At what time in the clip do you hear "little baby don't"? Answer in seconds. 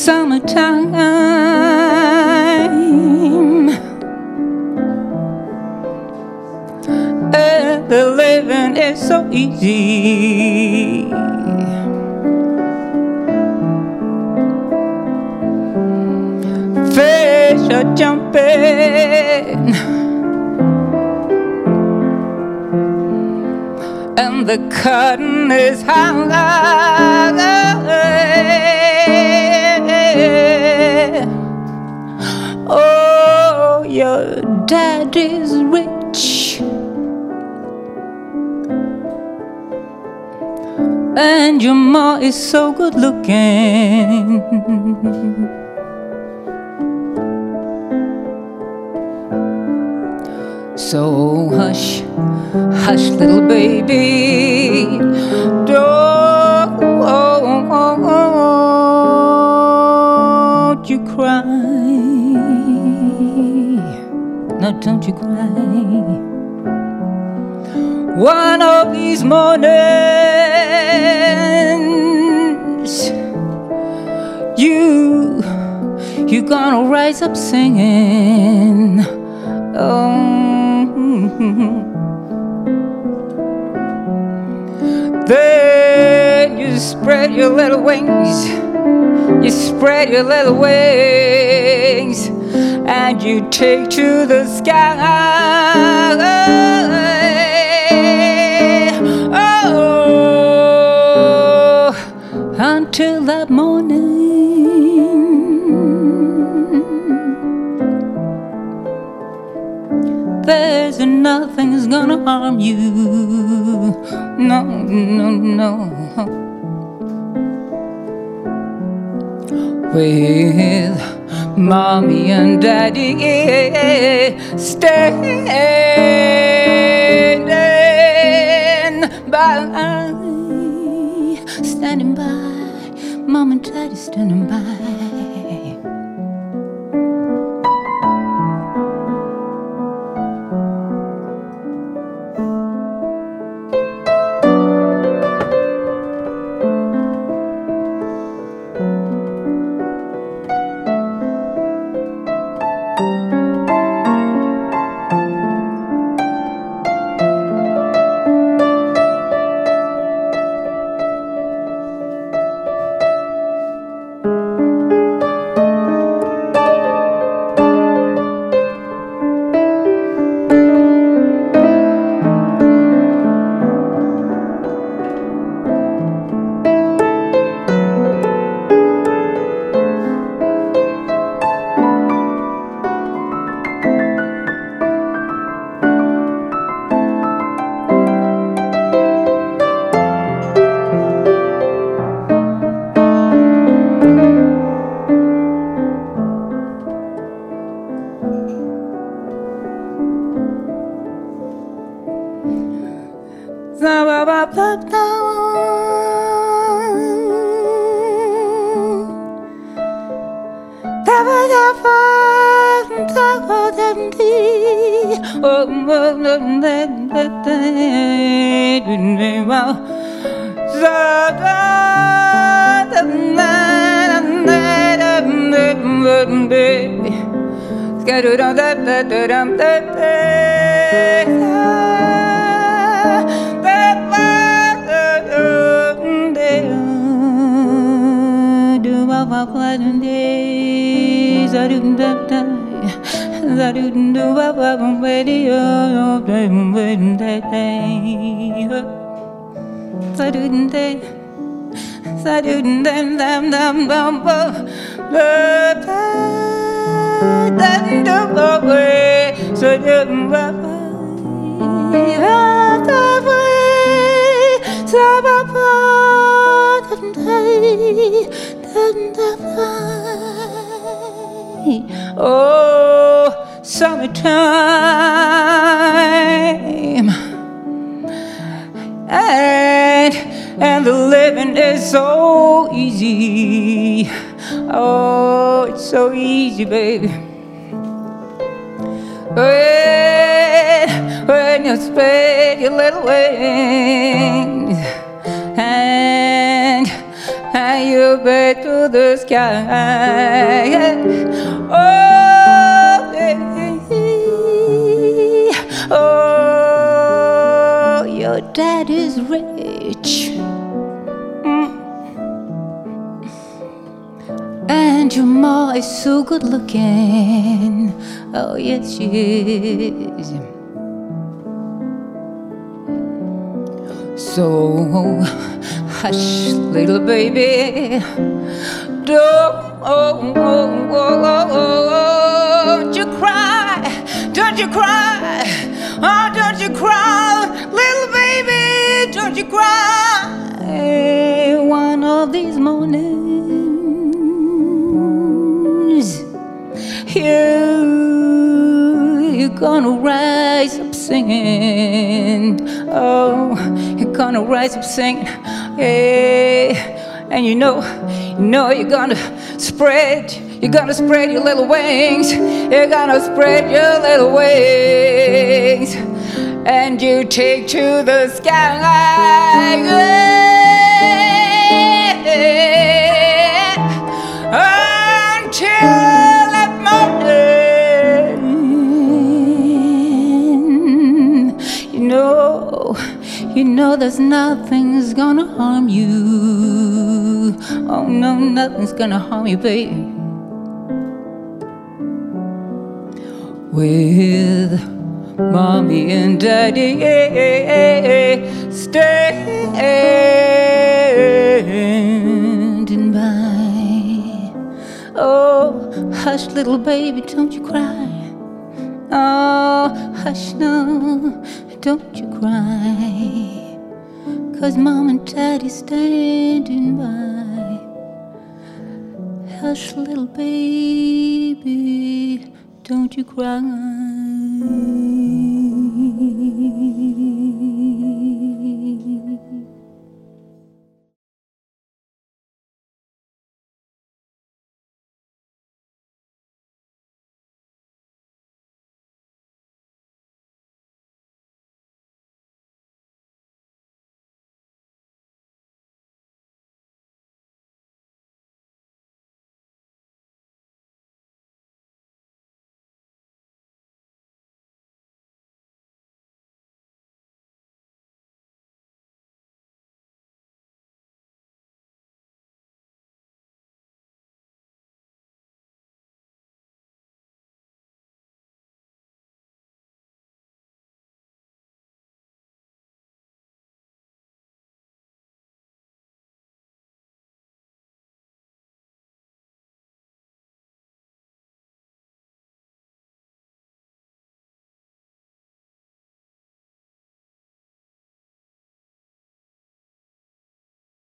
53.18-56.78, 326.52-329.54, 337.70-339.36, 406.46-407.52, 419.94-423.16